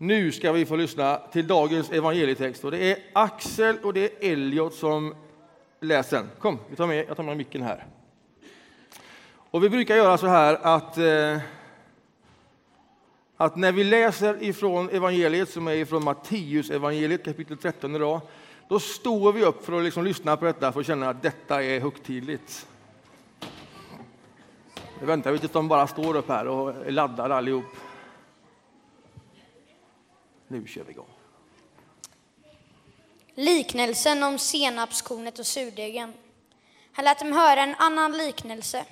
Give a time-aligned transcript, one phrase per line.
[0.00, 2.64] Nu ska vi få lyssna till dagens evangelietext.
[2.64, 5.14] Och det är Axel och det är Elliot som
[5.80, 6.30] läser den.
[6.38, 7.86] Kom, vi tar med, jag tar med micken här.
[9.34, 11.38] Och vi brukar göra så här att, eh,
[13.36, 18.20] att när vi läser ifrån evangeliet som är ifrån Matteus evangeliet kapitel 13 idag,
[18.68, 21.62] då står vi upp för att liksom lyssna på detta för att känna att detta
[21.62, 22.66] är högtidligt.
[25.00, 27.64] Nu väntar vi tills de bara står upp här och är laddade allihop.
[30.48, 31.08] Nu kör vi igång.
[33.34, 36.14] Liknelsen om senapskornet och surdegen.
[36.92, 38.84] Han lät dem höra en annan liknelse.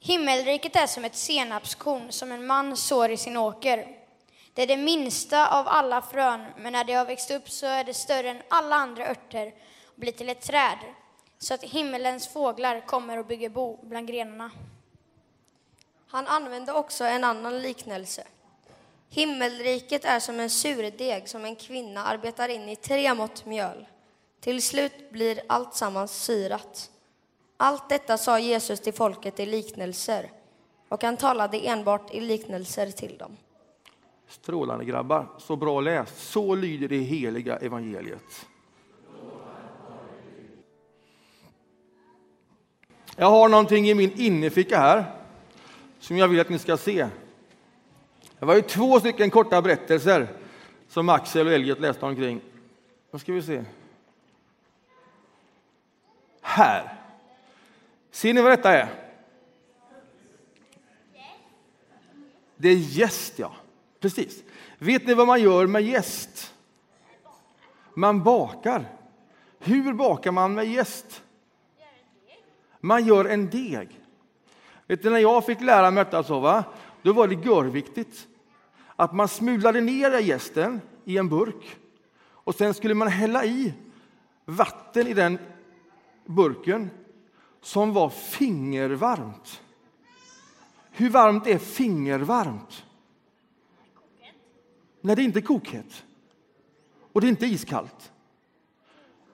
[0.00, 3.98] Himmelriket är som ett senapskorn som en man sår i sin åker.
[4.54, 7.84] Det är det minsta av alla frön, men när det har växt upp så är
[7.84, 9.54] det större än alla andra örter
[9.86, 10.78] och blir till ett träd,
[11.38, 14.50] så att himmelens fåglar kommer och bygger bo bland grenarna.
[16.08, 18.26] Han använde också en annan liknelse.
[19.14, 23.86] Himmelriket är som en surdeg som en kvinna arbetar in i tre mått mjöl.
[24.40, 26.90] Till slut blir allt sammans syrat.
[27.56, 30.30] Allt detta sa Jesus till folket i liknelser
[30.88, 33.36] och han talade enbart i liknelser till dem.
[34.28, 36.30] Strålande grabbar, så bra läst.
[36.30, 38.46] Så lyder det heliga evangeliet.
[43.16, 45.04] Jag har någonting i min innerficka här
[46.00, 47.08] som jag vill att ni ska se.
[48.42, 50.28] Det var ju två stycken korta berättelser
[50.88, 52.40] som Axel och Elliot läste omkring.
[53.10, 53.64] Vad ska vi se?
[56.40, 56.94] Här.
[58.10, 58.88] Ser ni vad detta är?
[62.56, 63.52] Det är gäst, ja.
[64.00, 64.42] Precis.
[64.78, 66.54] Vet ni vad man gör med gäst?
[67.94, 68.84] Man bakar.
[69.58, 71.22] Hur bakar man med gäst?
[72.80, 74.00] Man gör en deg.
[74.86, 76.64] Vet ni, när jag fick lära mig detta så, va?
[77.02, 78.28] då var det görviktigt
[79.02, 81.76] att man smulade ner gästen i en burk
[82.22, 83.74] och sen skulle man hälla i
[84.44, 85.38] vatten i den
[86.24, 86.90] burken
[87.60, 89.62] som var fingervarmt.
[90.90, 92.84] Hur varmt är fingervarmt?
[95.00, 96.04] När det är inte är kokhett
[97.12, 98.12] och det är inte iskallt.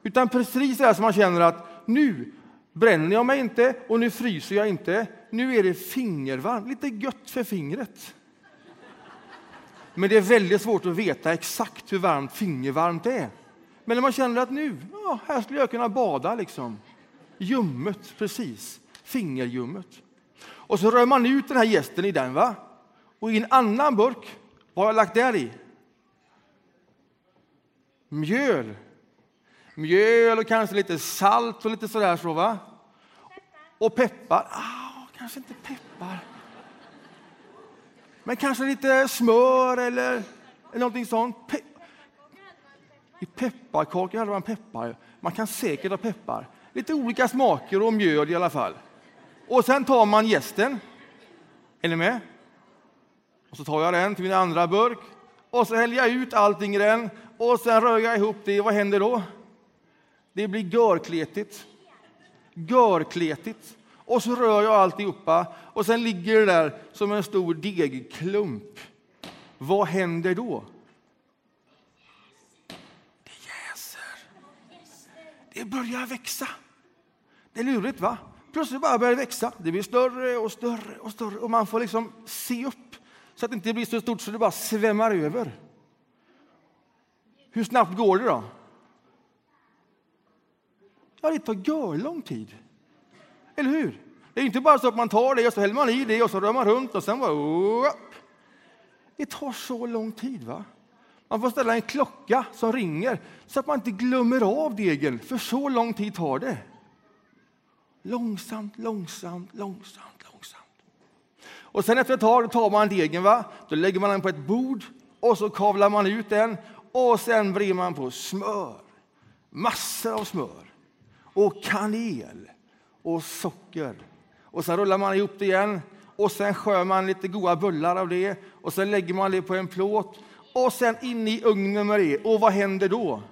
[0.03, 2.33] Utan precis det som man känner att nu
[2.73, 5.07] bränner jag mig inte och nu fryser jag inte.
[5.31, 8.15] Nu är det fingervarmt, lite gött för fingret.
[9.99, 13.31] Men det är väldigt svårt att veta exakt hur varmt fingervarmt det är.
[13.85, 16.79] Men när man känner att nu, ja, här skulle jag kunna bada liksom.
[17.39, 18.81] Ljummet, precis.
[19.03, 19.87] Fingerljummet.
[20.45, 22.35] Och så rör man ut den här gästen i den.
[22.35, 22.55] va?
[23.19, 24.37] Och i en annan burk,
[24.75, 25.53] vad har jag lagt där i?
[28.09, 28.75] Mjöl.
[29.75, 32.59] Mjöl och kanske lite salt och lite sådär så va?
[33.79, 34.49] Och peppar.
[34.51, 36.38] Ah, kanske inte peppar.
[38.29, 41.37] Men kanske lite smör eller, eller någonting sånt.
[41.47, 41.59] Pe
[43.21, 44.97] I pepparkakor hade man peppar.
[45.21, 46.49] Man kan säkert ha peppar.
[46.73, 48.75] Lite olika smaker och mjöl i alla fall.
[49.49, 50.81] Och sen tar man gästen.
[51.81, 52.21] Är ni med?
[53.51, 54.99] Och så tar jag den till min andra burk.
[55.51, 57.11] Och så häller jag ut allting i den.
[57.39, 58.61] Och sen rör jag ihop det.
[58.61, 59.23] Vad händer då?
[60.33, 61.67] Det blir görkletigt.
[62.55, 63.78] Görkletigt.
[64.09, 68.79] Och så rör jag alltihopa och sen ligger det där som en stor degklump.
[69.59, 70.65] Vad händer då?
[73.25, 74.01] Det jäser.
[75.53, 76.49] Det börjar växa.
[77.53, 78.19] Det är lurigt, va?
[78.53, 79.53] Plötsligt bara börjar det växa.
[79.59, 82.97] Det blir större och större och större och man får liksom se upp
[83.35, 85.61] så att det inte blir så stort så det bara svämmar över.
[87.51, 88.45] Hur snabbt går det då?
[91.21, 92.55] Ja, det tar görlång tid.
[93.59, 94.01] Eller hur?
[94.35, 96.23] Det är inte bara så att man tar det och så häller man i det
[96.23, 98.15] och så rör man runt och sen bara upp.
[99.17, 100.45] Det tar så lång tid.
[100.45, 100.65] va?
[101.29, 105.39] Man får ställa en klocka som ringer så att man inte glömmer av degen, för
[105.39, 106.59] så lång tid tar det.
[108.03, 110.65] Långsamt, långsamt, långsamt, långsamt.
[111.51, 113.45] Och sen efter ett tag tar man degen, va?
[113.69, 114.85] då lägger man den på ett bord
[115.21, 116.57] och så kavlar man ut den
[116.93, 118.81] och sen vrider man på smör.
[119.51, 120.73] Massor av smör
[121.23, 122.49] och kanel
[123.03, 123.95] och socker.
[124.43, 125.81] Och sen rullar man ihop det igen
[126.17, 129.55] och sen skör man lite goda bullar av det och sen lägger man det på
[129.55, 130.19] en plåt
[130.53, 132.19] och sen in i ugnen med det.
[132.19, 133.23] Och vad händer då?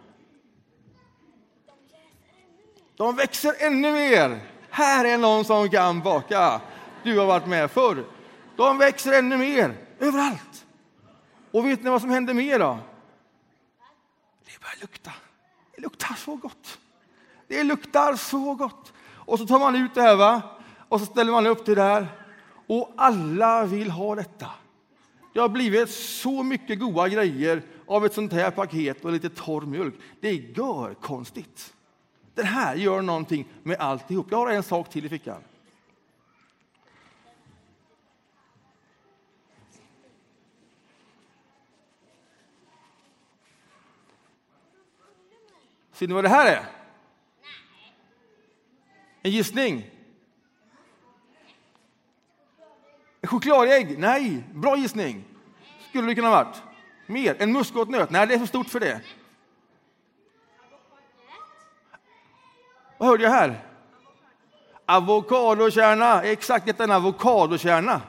[2.97, 4.41] De växer ännu mer.
[4.71, 6.61] Här är någon som kan baka.
[7.03, 8.05] Du har varit med förr.
[8.57, 10.67] De växer ännu mer, överallt.
[11.51, 12.79] Och vet ni vad som händer mer då?
[14.45, 15.13] Det börjar lukta.
[15.75, 16.79] Det luktar så gott.
[17.47, 18.93] Det luktar så gott.
[19.27, 20.43] Och så tar man ut det här va?
[20.89, 22.09] och så ställer man upp det där.
[22.67, 24.51] Och alla vill ha detta.
[25.35, 29.63] Det har blivit så mycket goda grejer av ett sånt här paket och lite torr
[29.63, 29.95] mjölk.
[30.21, 31.75] Det är gör konstigt.
[32.35, 34.27] Det här gör någonting med alltihop.
[34.31, 35.41] Jag har en sak till i fickan.
[45.93, 46.76] Ser ni vad det här är?
[49.27, 49.91] En gissning?
[53.21, 53.99] En chokladägg?
[53.99, 55.25] Nej, bra gissning.
[55.89, 56.63] Skulle det kunna ha varit.
[57.07, 57.37] Mer?
[57.39, 58.11] En muskotnöt?
[58.11, 59.01] Nej, det är för stort för det.
[62.99, 63.67] Vad hörde jag här?
[64.87, 66.23] Avokadokärna.
[66.23, 68.03] Exakt, detta är en avokadokärna.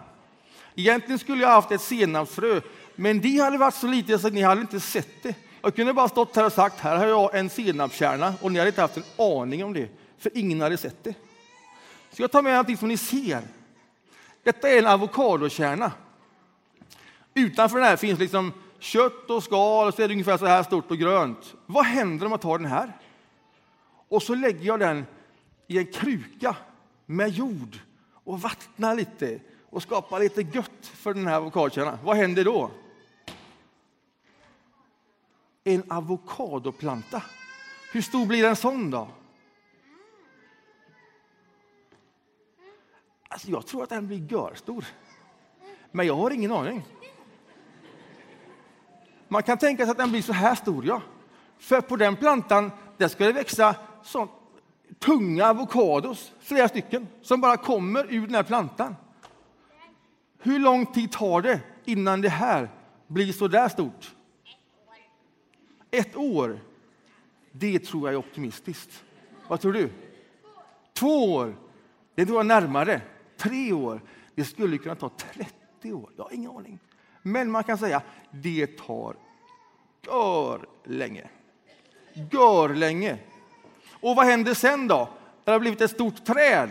[0.75, 2.62] Egentligen skulle jag haft ett senapsfrö,
[2.96, 5.36] men det hade varit så lite så att ni hade inte sett det.
[5.62, 8.69] Jag kunde bara stått här och sagt, här har jag en senapskärna och ni hade
[8.69, 11.16] inte haft en aning om det, för ingen hade sett det.
[12.12, 13.42] Så jag tar med någonting som ni ser.
[14.44, 15.92] Detta är en avokadokärna.
[17.34, 20.64] Utanför den här finns liksom kött och skal och så är det ungefär så här
[20.64, 21.56] stort och grönt.
[21.66, 22.94] Vad händer om jag tar den här?
[24.08, 25.06] Och så lägger jag den
[25.68, 26.56] i en kruka
[27.06, 27.80] med jord
[28.14, 31.98] och vattnar lite och skapar lite gött för den här avokadokärnan.
[32.04, 32.72] Vad händer då?
[35.64, 37.24] En avokadoplanta.
[37.92, 39.08] Hur stor blir en sån då?
[43.38, 44.86] Alltså jag tror att den blir görstor.
[45.92, 46.86] Men jag har ingen aning.
[49.28, 51.01] Man kan tänka sig att den blir så här stor, ja.
[51.57, 54.31] För på den plantan där ska det växa sånt,
[55.00, 58.95] tunga avokados, flera stycken, som bara kommer ur den här plantan.
[60.40, 62.69] Hur lång tid tar det innan det här
[63.07, 64.16] blir så där stort?
[65.92, 66.60] Ett år.
[67.51, 69.04] Det tror jag är optimistiskt.
[69.48, 69.90] Vad tror du?
[70.94, 71.56] Två år.
[72.16, 73.01] Det tror jag är närmare.
[73.38, 74.01] Tre år.
[74.36, 76.12] Det skulle kunna ta 30 år.
[76.18, 76.80] Jag har ingen aning.
[77.22, 78.01] Men man kan säga
[78.31, 79.16] det tar
[80.07, 81.30] gör länge.
[82.31, 83.18] Gör länge.
[84.01, 85.10] Och vad händer sen då?
[85.44, 86.69] Det har blivit ett stort träd.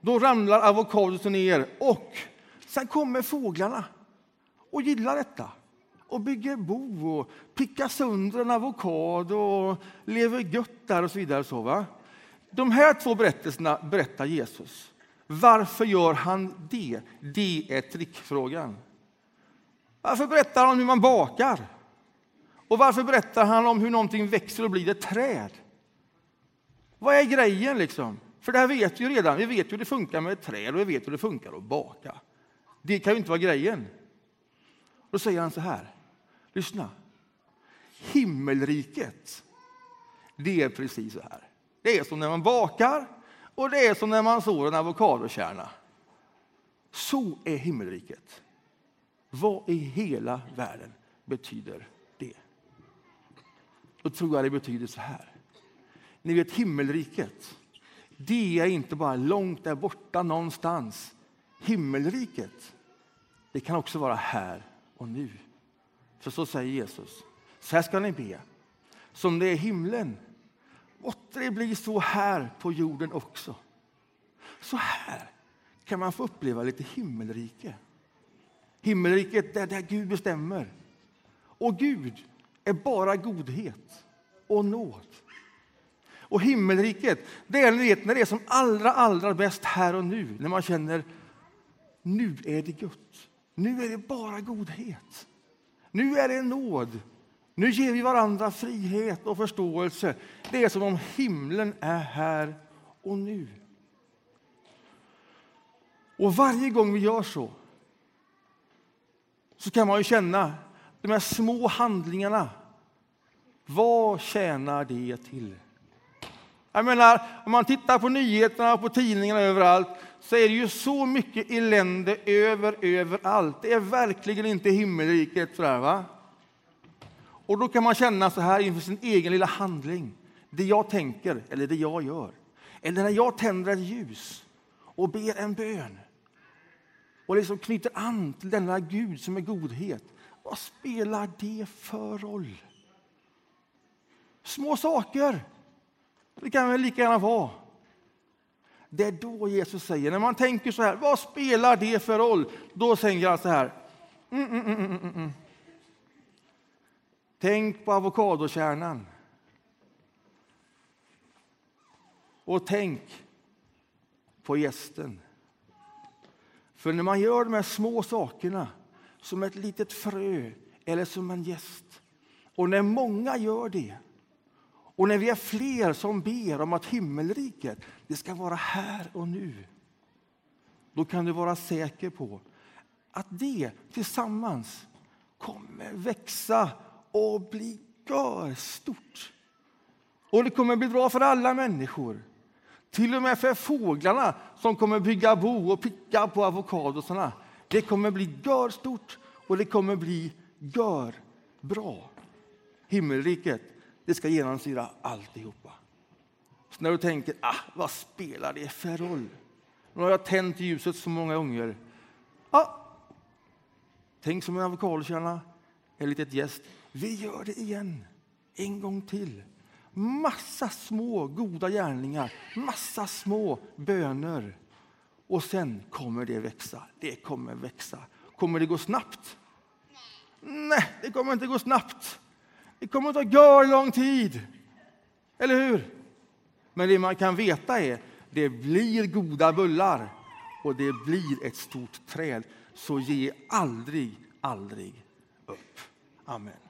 [0.00, 2.12] Då ramlar avokadosen ner och
[2.66, 3.84] sen kommer fåglarna
[4.70, 5.50] och gillar detta
[5.98, 11.44] och bygger bo och pickar sönder en avokado och lever gött där och så vidare.
[11.44, 11.86] Så, va?
[12.50, 14.92] De här två berättelserna berättar Jesus.
[15.26, 17.00] Varför gör han det?
[17.20, 18.76] Det är trickfrågan.
[20.02, 21.66] Varför berättar han om hur man bakar?
[22.68, 25.50] Och varför berättar han om hur någonting växer och blir ett träd?
[26.98, 28.20] Vad är grejen liksom?
[28.40, 29.36] För det här vet vi ju redan.
[29.36, 31.62] Vi vet hur det funkar med ett träd och vi vet hur det funkar att
[31.62, 32.20] baka.
[32.82, 33.86] Det kan ju inte vara grejen.
[35.10, 35.94] Då säger han så här.
[36.52, 36.90] Lyssna.
[38.00, 39.44] Himmelriket,
[40.36, 41.47] det är precis så här.
[41.82, 43.06] Det är som när man bakar
[43.54, 45.68] och det är som när man sår en avokadokärna.
[46.90, 48.42] Så är himmelriket.
[49.30, 50.92] Vad i hela världen
[51.24, 51.88] betyder
[52.18, 52.34] det?
[54.02, 55.32] Då tror jag det betyder så här.
[56.22, 57.56] Ni vet himmelriket,
[58.16, 61.14] det är inte bara långt där borta någonstans.
[61.62, 62.74] Himmelriket,
[63.52, 64.66] det kan också vara här
[64.96, 65.28] och nu.
[66.20, 67.22] För så säger Jesus.
[67.60, 68.40] Så här ska ni be.
[69.12, 70.16] Som det är i himlen,
[70.98, 73.54] måtte det bli så här på jorden också.
[74.60, 75.30] Så här
[75.84, 77.74] kan man få uppleva lite himmelrike.
[78.80, 80.72] Himmelriket är där Gud bestämmer.
[81.40, 82.24] Och Gud
[82.64, 84.04] är bara godhet
[84.46, 85.06] och nåd.
[86.30, 90.36] Och himmelriket, det är vet, när det är som allra, allra bäst här och nu.
[90.40, 91.04] När man känner,
[92.02, 93.28] nu är det gott.
[93.54, 95.26] Nu är det bara godhet.
[95.90, 97.00] Nu är det nåd.
[97.58, 100.14] Nu ger vi varandra frihet och förståelse.
[100.50, 102.54] Det är som om himlen är här
[103.02, 103.48] och nu.
[106.18, 107.50] Och varje gång vi gör så
[109.56, 110.54] så kan man ju känna
[111.00, 112.48] de här små handlingarna.
[113.66, 115.54] Vad tjänar det till?
[116.72, 119.88] Jag menar, om man tittar på nyheterna och på tidningarna överallt
[120.20, 123.62] så är det ju så mycket elände över överallt.
[123.62, 125.56] Det är verkligen inte himmelriket.
[125.56, 126.04] Sådär, va?
[127.48, 130.14] Och då kan man känna så här inför sin egen lilla handling.
[130.50, 132.30] Det jag tänker eller det jag gör.
[132.82, 134.44] Eller när jag tänder ett ljus
[134.78, 135.98] och ber en bön
[137.26, 140.04] och liksom knyter an till denna Gud som är godhet.
[140.42, 142.62] Vad spelar det för roll?
[144.42, 145.44] Små saker.
[146.34, 147.50] Det kan väl lika gärna vara.
[148.88, 152.50] Det är då Jesus säger, när man tänker så här, vad spelar det för roll?
[152.74, 153.72] Då säger han så här,
[154.30, 155.00] mm, mm, mm, mm, mm.
[155.02, 155.32] mm, mm
[157.38, 159.06] tänk på avokadokärnan.
[162.44, 163.24] Och tänk
[164.42, 165.20] på gästen.
[166.76, 168.68] För när man gör de här små sakerna,
[169.20, 170.50] som ett litet frö
[170.84, 172.02] eller som en gäst,
[172.56, 173.96] och när många gör det,
[174.70, 179.28] och när vi är fler som ber om att himmelriket det ska vara här och
[179.28, 179.54] nu,
[180.92, 182.40] då kan du vara säker på
[183.10, 184.86] att det tillsammans
[185.38, 186.70] kommer växa
[187.12, 187.78] och bli
[188.56, 189.32] stort.
[190.30, 192.22] Och det kommer bli bra för alla människor.
[192.90, 197.32] Till och med för fåglarna som kommer bygga bo och picka på avokadosarna.
[197.68, 198.38] Det kommer bli
[198.70, 201.14] stort och det kommer bli gör
[201.60, 202.10] bra.
[202.88, 203.62] Himmelriket,
[204.04, 205.72] det ska genomsyra alltihopa.
[206.70, 209.28] Så när du tänker, ah, vad spelar det för roll?
[209.92, 211.76] Nu har jag tänt ljuset så många gånger.
[212.50, 212.66] Ah,
[214.22, 215.40] tänk som en avokadokärna,
[215.98, 216.62] ett litet gäst.
[217.00, 218.04] Vi gör det igen,
[218.54, 219.42] en gång till.
[219.92, 224.56] Massa små goda gärningar, massa små böner.
[225.26, 226.82] Och sen kommer det växa.
[227.00, 227.98] Det kommer växa.
[228.36, 229.38] Kommer det gå snabbt?
[230.40, 232.20] Nej, det kommer inte gå snabbt.
[232.78, 234.40] Det kommer att ta gör lång tid.
[235.38, 235.94] Eller hur?
[236.74, 240.12] Men det man kan veta är det blir goda bullar
[240.64, 242.42] och det blir ett stort träd.
[242.74, 245.04] Så ge aldrig, aldrig
[245.46, 245.80] upp.
[246.24, 246.67] Amen.